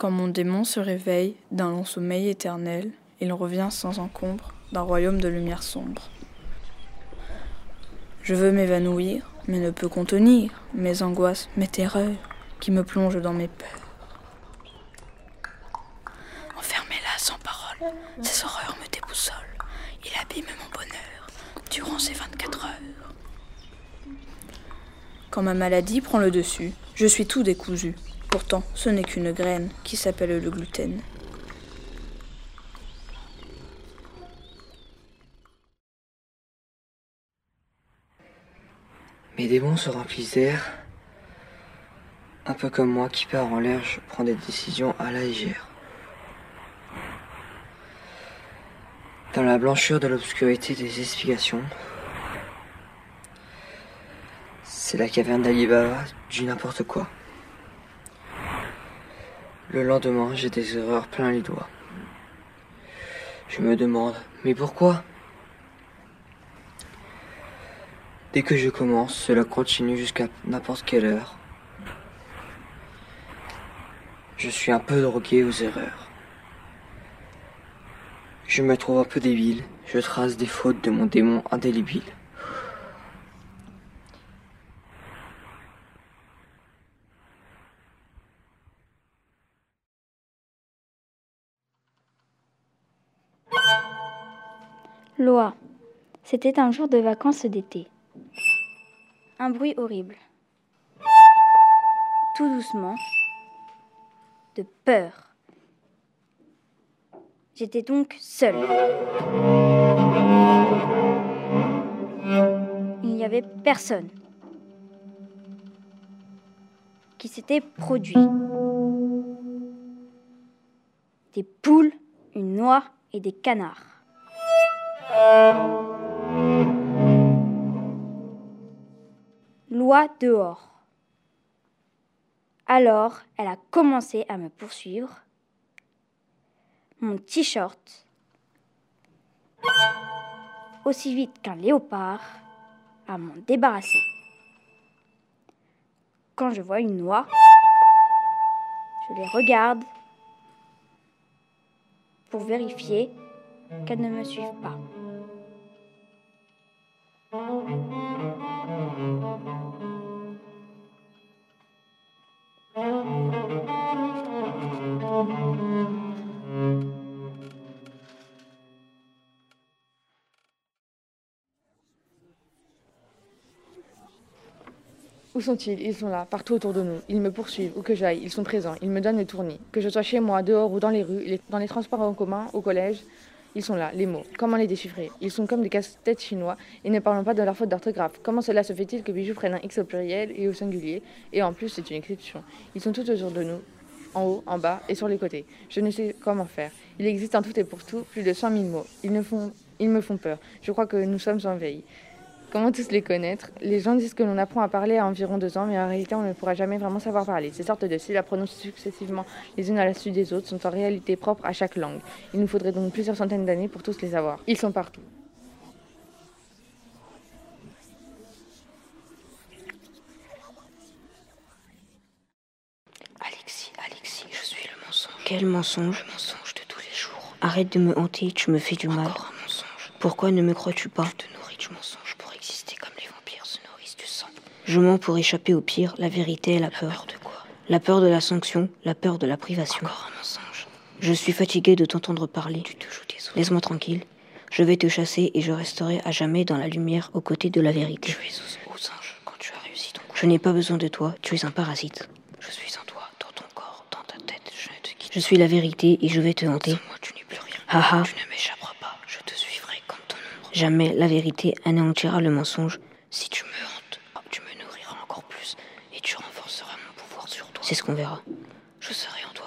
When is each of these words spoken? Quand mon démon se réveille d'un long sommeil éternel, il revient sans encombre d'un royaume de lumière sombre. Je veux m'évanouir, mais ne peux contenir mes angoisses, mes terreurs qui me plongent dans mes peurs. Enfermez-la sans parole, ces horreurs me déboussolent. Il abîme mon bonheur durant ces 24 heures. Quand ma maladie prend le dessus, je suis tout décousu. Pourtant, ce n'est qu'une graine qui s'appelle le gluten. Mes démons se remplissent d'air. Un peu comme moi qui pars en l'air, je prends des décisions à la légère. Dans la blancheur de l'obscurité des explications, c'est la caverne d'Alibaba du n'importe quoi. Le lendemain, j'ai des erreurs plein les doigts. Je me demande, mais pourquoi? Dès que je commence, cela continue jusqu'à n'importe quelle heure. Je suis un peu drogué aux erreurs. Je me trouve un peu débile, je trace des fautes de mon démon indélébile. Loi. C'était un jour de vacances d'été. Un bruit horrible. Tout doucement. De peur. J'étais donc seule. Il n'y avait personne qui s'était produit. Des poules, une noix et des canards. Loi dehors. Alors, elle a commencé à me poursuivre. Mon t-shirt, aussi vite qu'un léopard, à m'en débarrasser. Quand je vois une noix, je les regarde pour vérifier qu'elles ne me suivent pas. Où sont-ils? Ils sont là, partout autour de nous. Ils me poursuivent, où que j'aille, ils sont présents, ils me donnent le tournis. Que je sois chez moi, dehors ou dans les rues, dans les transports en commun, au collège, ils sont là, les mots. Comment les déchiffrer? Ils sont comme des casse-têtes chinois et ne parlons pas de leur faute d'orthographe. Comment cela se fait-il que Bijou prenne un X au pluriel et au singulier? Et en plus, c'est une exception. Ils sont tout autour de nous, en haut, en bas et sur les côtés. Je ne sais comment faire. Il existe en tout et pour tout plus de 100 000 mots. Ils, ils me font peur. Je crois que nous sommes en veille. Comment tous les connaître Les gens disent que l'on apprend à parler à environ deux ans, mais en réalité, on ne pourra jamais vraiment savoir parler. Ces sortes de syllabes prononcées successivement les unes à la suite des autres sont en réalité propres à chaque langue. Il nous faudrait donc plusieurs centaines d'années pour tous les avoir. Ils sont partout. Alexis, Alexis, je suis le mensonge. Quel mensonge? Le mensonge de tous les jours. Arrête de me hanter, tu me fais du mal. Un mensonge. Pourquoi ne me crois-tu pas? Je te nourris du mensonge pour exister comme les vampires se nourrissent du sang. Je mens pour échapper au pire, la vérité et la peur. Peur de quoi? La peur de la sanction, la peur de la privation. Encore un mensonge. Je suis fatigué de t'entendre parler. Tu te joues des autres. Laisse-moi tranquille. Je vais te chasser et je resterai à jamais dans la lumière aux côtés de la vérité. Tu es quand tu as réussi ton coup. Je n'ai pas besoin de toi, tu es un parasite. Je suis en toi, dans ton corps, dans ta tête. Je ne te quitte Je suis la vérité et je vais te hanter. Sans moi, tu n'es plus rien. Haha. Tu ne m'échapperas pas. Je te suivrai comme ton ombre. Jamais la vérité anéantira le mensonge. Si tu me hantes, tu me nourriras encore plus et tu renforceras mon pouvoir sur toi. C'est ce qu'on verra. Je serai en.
Quand 0.00 0.10
mon 0.10 0.28
démon 0.28 0.64
se 0.64 0.80
réveille 0.80 1.36
d'un 1.50 1.68
long 1.68 1.84
sommeil 1.84 2.30
éternel, 2.30 2.90
il 3.20 3.34
revient 3.34 3.68
sans 3.68 3.98
encombre 3.98 4.54
d'un 4.72 4.80
royaume 4.80 5.20
de 5.20 5.28
lumière 5.28 5.62
sombre. 5.62 6.08
Je 8.22 8.34
veux 8.34 8.50
m'évanouir, 8.50 9.30
mais 9.46 9.58
ne 9.58 9.70
peux 9.70 9.90
contenir 9.90 10.52
mes 10.72 11.02
angoisses, 11.02 11.50
mes 11.58 11.66
terreurs 11.66 12.16
qui 12.60 12.70
me 12.70 12.82
plongent 12.82 13.20
dans 13.20 13.34
mes 13.34 13.48
peurs. 13.48 13.68
Enfermez-la 16.58 17.18
sans 17.18 17.38
parole, 17.40 17.92
ces 18.22 18.46
horreurs 18.46 18.78
me 18.80 18.90
déboussolent. 18.90 19.36
Il 20.02 20.12
abîme 20.18 20.46
mon 20.64 20.78
bonheur 20.78 21.26
durant 21.70 21.98
ces 21.98 22.14
24 22.14 22.64
heures. 22.64 23.12
Quand 25.30 25.42
ma 25.42 25.52
maladie 25.52 26.00
prend 26.00 26.20
le 26.20 26.30
dessus, 26.30 26.72
je 26.94 27.04
suis 27.04 27.26
tout 27.26 27.42
décousu. 27.42 27.94
Pourtant, 28.30 28.62
ce 28.74 28.88
n'est 28.88 29.02
qu'une 29.02 29.32
graine 29.32 29.70
qui 29.82 29.96
s'appelle 29.96 30.40
le 30.40 30.50
gluten. 30.50 31.02
Mes 39.36 39.48
démons 39.48 39.76
se 39.76 39.90
remplissent 39.90 40.34
d'air. 40.34 40.72
Un 42.46 42.54
peu 42.54 42.70
comme 42.70 42.90
moi 42.90 43.08
qui 43.08 43.26
pars 43.26 43.52
en 43.52 43.58
l'air, 43.58 43.82
je 43.82 43.98
prends 44.08 44.22
des 44.22 44.34
décisions 44.34 44.94
à 45.00 45.10
la 45.10 45.20
légère. 45.20 45.66
Dans 49.34 49.42
la 49.42 49.58
blancheur 49.58 49.98
de 49.98 50.06
l'obscurité 50.06 50.74
des 50.74 51.00
explications, 51.00 51.62
c'est 54.62 54.98
la 54.98 55.08
caverne 55.08 55.42
d'Alibaba 55.42 56.04
du 56.30 56.44
n'importe 56.44 56.84
quoi. 56.84 57.08
Le 59.72 59.84
lendemain, 59.84 60.34
j'ai 60.34 60.50
des 60.50 60.76
erreurs 60.76 61.06
plein 61.06 61.30
les 61.30 61.42
doigts. 61.42 61.68
Je 63.48 63.60
me 63.60 63.76
demande, 63.76 64.16
mais 64.44 64.52
pourquoi? 64.52 65.04
Dès 68.32 68.42
que 68.42 68.56
je 68.56 68.68
commence, 68.68 69.14
cela 69.14 69.44
continue 69.44 69.96
jusqu'à 69.96 70.26
n'importe 70.44 70.84
quelle 70.84 71.04
heure. 71.04 71.36
Je 74.38 74.48
suis 74.48 74.72
un 74.72 74.80
peu 74.80 75.02
drogué 75.02 75.44
aux 75.44 75.52
erreurs. 75.52 76.08
Je 78.48 78.62
me 78.62 78.76
trouve 78.76 78.98
un 78.98 79.04
peu 79.04 79.20
débile, 79.20 79.62
je 79.86 80.00
trace 80.00 80.36
des 80.36 80.46
fautes 80.46 80.82
de 80.82 80.90
mon 80.90 81.06
démon 81.06 81.44
indélébile. 81.52 82.02
Loi. 95.20 95.54
C'était 96.24 96.58
un 96.58 96.70
jour 96.70 96.88
de 96.88 96.96
vacances 96.96 97.44
d'été. 97.44 97.88
Un 99.38 99.50
bruit 99.50 99.74
horrible. 99.76 100.16
Tout 102.38 102.48
doucement. 102.48 102.94
De 104.56 104.64
peur. 104.86 105.34
J'étais 107.54 107.82
donc 107.82 108.16
seule. 108.18 108.66
Il 113.02 113.14
n'y 113.14 113.22
avait 113.22 113.44
personne 113.62 114.08
qui 117.18 117.28
s'était 117.28 117.60
produit. 117.60 118.16
Des 121.34 121.42
poules, 121.42 121.92
une 122.34 122.56
noix 122.56 122.84
et 123.12 123.20
des 123.20 123.32
canards. 123.32 123.99
Loi 129.70 130.08
dehors. 130.20 130.70
Alors, 132.66 133.20
elle 133.36 133.48
a 133.48 133.56
commencé 133.70 134.24
à 134.28 134.36
me 134.38 134.48
poursuivre. 134.48 135.20
Mon 137.00 137.18
t-shirt, 137.18 138.06
aussi 140.84 141.14
vite 141.14 141.42
qu'un 141.42 141.56
léopard, 141.56 142.20
à 143.08 143.18
m'en 143.18 143.34
débarrasser. 143.46 144.02
Quand 146.36 146.50
je 146.50 146.62
vois 146.62 146.80
une 146.80 146.96
noix, 146.96 147.26
je 149.08 149.14
les 149.14 149.28
regarde 149.28 149.82
pour 152.30 152.44
vérifier 152.44 153.10
qu'elles 153.86 154.00
ne 154.00 154.08
me 154.08 154.24
suivent 154.24 154.60
pas. 154.62 154.78
Où 175.32 175.40
sont-ils? 175.40 175.80
Ils 175.80 175.94
sont 175.94 176.08
là, 176.08 176.26
partout 176.28 176.54
autour 176.54 176.72
de 176.72 176.82
nous. 176.82 176.98
Ils 177.08 177.20
me 177.20 177.30
poursuivent, 177.30 177.72
où 177.76 177.82
que 177.82 177.94
j'aille, 177.94 178.20
ils 178.20 178.30
sont 178.30 178.42
présents, 178.42 178.74
ils 178.82 178.90
me 178.90 179.00
donnent 179.00 179.18
le 179.18 179.24
tournis. 179.24 179.60
Que 179.70 179.80
je 179.80 179.88
sois 179.88 180.02
chez 180.02 180.18
moi, 180.18 180.42
dehors 180.42 180.72
ou 180.72 180.80
dans 180.80 180.90
les 180.90 181.04
rues, 181.04 181.38
dans 181.50 181.58
les 181.58 181.68
transports 181.68 182.00
en 182.00 182.14
commun, 182.14 182.48
au 182.52 182.60
collège, 182.60 183.04
ils 183.54 183.62
sont 183.62 183.76
là, 183.76 183.92
les 183.94 184.06
mots. 184.06 184.24
Comment 184.38 184.56
les 184.56 184.66
déchiffrer? 184.66 185.10
Ils 185.20 185.30
sont 185.30 185.46
comme 185.46 185.62
des 185.62 185.68
casse-têtes 185.68 186.20
chinois 186.20 186.56
et 186.84 186.90
ne 186.90 186.98
parlons 186.98 187.22
pas 187.22 187.34
de 187.34 187.42
leur 187.44 187.56
faute 187.56 187.68
d'orthographe. 187.68 188.18
Comment 188.24 188.42
cela 188.42 188.64
se 188.64 188.72
fait-il 188.72 189.04
que 189.04 189.12
Bijou 189.12 189.34
prenne 189.34 189.54
un 189.54 189.60
X 189.62 189.78
au 189.78 189.84
pluriel 189.84 190.32
et 190.36 190.48
au 190.48 190.52
singulier? 190.52 191.00
Et 191.32 191.42
en 191.44 191.52
plus, 191.52 191.68
c'est 191.68 191.88
une 191.90 191.96
exception. 191.96 192.42
Ils 192.74 192.80
sont 192.80 192.92
tout 192.92 193.08
autour 193.08 193.30
de 193.30 193.44
nous, 193.44 193.60
en 194.14 194.24
haut, 194.24 194.42
en 194.46 194.58
bas 194.58 194.82
et 194.88 194.96
sur 194.96 195.06
les 195.06 195.18
côtés. 195.18 195.44
Je 195.68 195.80
ne 195.80 195.92
sais 195.92 196.16
comment 196.20 196.44
faire. 196.44 196.72
Il 196.98 197.06
existe 197.06 197.36
en 197.36 197.42
tout 197.42 197.56
et 197.58 197.64
pour 197.64 197.84
tout 197.84 198.04
plus 198.10 198.24
de 198.24 198.32
100 198.32 198.50
000 198.50 198.64
mots. 198.64 198.86
Ils, 199.04 199.22
ils 199.78 199.88
me 199.88 200.00
font 200.00 200.16
peur. 200.16 200.38
Je 200.62 200.72
crois 200.72 200.86
que 200.86 200.96
nous 200.96 201.18
sommes 201.20 201.40
en 201.44 201.56
veille. 201.56 201.82
Comment 202.52 202.72
tous 202.72 202.90
les 202.90 203.00
connaître 203.00 203.50
Les 203.60 203.78
gens 203.78 203.94
disent 203.94 204.14
que 204.14 204.24
l'on 204.24 204.36
apprend 204.36 204.60
à 204.60 204.68
parler 204.68 204.98
à 204.98 205.06
environ 205.06 205.38
deux 205.38 205.56
ans, 205.56 205.66
mais 205.66 205.78
en 205.78 205.86
réalité, 205.86 206.16
on 206.16 206.22
ne 206.22 206.32
pourra 206.32 206.54
jamais 206.54 206.78
vraiment 206.78 206.98
savoir 206.98 207.24
parler. 207.24 207.52
Ces 207.52 207.62
sortes 207.62 207.84
de 207.84 207.96
syllabes 207.96 208.26
prononcées 208.26 208.60
successivement 208.60 209.24
les 209.56 209.70
unes 209.70 209.78
à 209.78 209.84
la 209.84 209.94
suite 209.94 210.14
des 210.14 210.32
autres 210.32 210.48
sont 210.48 210.66
en 210.66 210.70
réalité 210.70 211.14
propres 211.14 211.44
à 211.46 211.52
chaque 211.52 211.76
langue. 211.76 212.00
Il 212.34 212.40
nous 212.40 212.48
faudrait 212.48 212.72
donc 212.72 212.92
plusieurs 212.92 213.16
centaines 213.16 213.46
d'années 213.46 213.68
pour 213.68 213.84
tous 213.84 214.00
les 214.02 214.16
avoir. 214.16 214.40
Ils 214.48 214.56
sont 214.56 214.72
partout. 214.72 215.00
Alexis, 223.20 223.72
Alexis, 223.86 224.26
je 224.30 224.44
suis 224.44 224.68
le 224.68 224.86
mensonge. 224.86 225.12
Quel 225.24 225.46
mensonge? 225.46 226.04
Le 226.06 226.12
mensonge 226.12 226.54
de 226.54 226.60
tous 226.66 226.80
les 226.80 226.96
jours. 226.96 227.36
Arrête 227.40 227.72
de 227.72 227.78
me 227.78 227.96
hanter, 227.96 228.32
tu 228.32 228.50
me 228.50 228.58
fais 228.58 228.74
du 228.76 228.88
mal. 228.88 229.06
Un 229.06 229.42
mensonge. 229.42 229.92
Pourquoi 230.00 230.30
ne 230.32 230.42
me 230.42 230.54
crois-tu 230.54 230.88
pas? 230.88 231.04
Je 231.04 231.26
te 231.26 231.32
nourris 231.38 231.56
du 231.58 231.68
mensonge 231.74 232.16
pour 232.18 232.32
exister 232.32 232.76
comme 232.76 232.92
les 232.98 233.06
vampires 233.06 233.44
se 233.44 233.58
nourrissent 233.70 233.96
du 233.96 234.06
sang. 234.06 234.28
Je 234.70 234.78
mens 234.78 234.98
pour 234.98 235.18
échapper 235.18 235.52
au 235.52 235.60
pire, 235.60 235.96
la 235.98 236.08
vérité 236.08 236.52
et 236.52 236.58
la 236.60 236.70
peur. 236.70 236.92
Peur 236.92 237.06
de 237.08 237.24
quoi? 237.24 237.44
La 237.68 237.80
peur 237.80 238.00
de 238.00 238.06
la 238.06 238.20
sanction, 238.20 238.68
la 238.84 238.94
peur 238.94 239.18
de 239.18 239.26
la 239.26 239.36
privation. 239.36 239.80
Encore 239.84 240.08
un 240.14 240.16
mensonge. 240.16 240.68
Je 241.00 241.12
suis 241.12 241.32
fatigué 241.32 241.74
de 241.74 241.84
t'entendre 241.84 242.28
parler. 242.28 242.62
Tu 242.62 242.76
te 242.76 242.84
joues 242.84 243.02
des 243.08 243.16
autres. 243.16 243.32
Laisse-moi 243.34 243.60
tranquille. 243.60 244.04
Je 244.52 244.62
vais 244.62 244.76
te 244.76 244.86
chasser 244.86 245.32
et 245.34 245.40
je 245.40 245.50
resterai 245.50 246.00
à 246.04 246.12
jamais 246.12 246.44
dans 246.44 246.56
la 246.56 246.68
lumière 246.68 247.10
aux 247.14 247.20
côtés 247.20 247.50
de 247.50 247.60
la 247.60 247.72
vérité. 247.72 248.12
Tu 248.12 248.28
es 248.28 248.30
quand 249.24 249.32
tu 249.40 249.52
as 249.52 249.58
réussi 249.66 249.92
ton 249.92 250.02
coup. 250.02 250.14
Je 250.14 250.26
n'ai 250.26 250.38
pas 250.38 250.52
besoin 250.52 250.76
de 250.76 250.86
toi, 250.86 251.16
tu 251.20 251.34
es 251.34 251.44
un 251.44 251.50
parasite. 251.50 252.08
Je 252.38 252.52
suis 252.52 252.72
en 252.80 252.84
toi, 252.86 253.02
dans 253.18 253.32
ton 253.34 253.46
corps, 253.56 253.84
dans 253.90 254.04
ta 254.06 254.24
tête. 254.24 254.52
Je 254.56 254.68
ne 254.68 254.74
te 254.84 254.90
quitte 254.96 255.10
Je 255.12 255.18
suis 255.18 255.36
la 255.36 255.48
vérité 255.48 255.98
et 256.00 256.08
je 256.08 256.20
vais 256.20 256.34
te 256.34 256.46
hanter. 256.46 256.70
Sans 256.70 256.86
moi, 256.86 256.96
tu 257.00 257.12
n'es 257.14 257.24
plus 257.28 257.40
rien. 257.40 257.56
Haha. 257.66 258.04
Tu 258.04 258.14
ne 258.24 258.30
m'échapperas 258.30 258.74
pas. 258.80 258.98
Je 259.08 259.18
te 259.18 259.34
suivrai 259.34 259.82
comme 259.88 259.98
ton 260.06 260.14
ombre. 260.14 260.50
Jamais 260.52 260.92
la 260.94 261.08
vérité 261.08 261.56
anéantira 261.64 262.20
le 262.20 262.30
mensonge. 262.30 262.78
Si 263.10 263.28
tu 263.28 263.42
me 263.42 263.48
hantes, 263.50 263.98
tu 264.30 264.40
me 264.42 264.62
nourriras 264.64 264.96
encore 265.02 265.24
plus 265.24 265.56
et 265.92 266.00
tu 266.00 266.14
renforceras 266.16 266.76
mon 266.86 267.02
pouvoir 267.02 267.28
sur 267.28 267.46
toi. 267.48 267.59
C'est 267.70 267.76
ce 267.76 267.84
qu'on 267.84 267.94
verra. 267.94 268.20
Je 268.80 268.92
serai 268.92 269.24
en. 269.26 269.39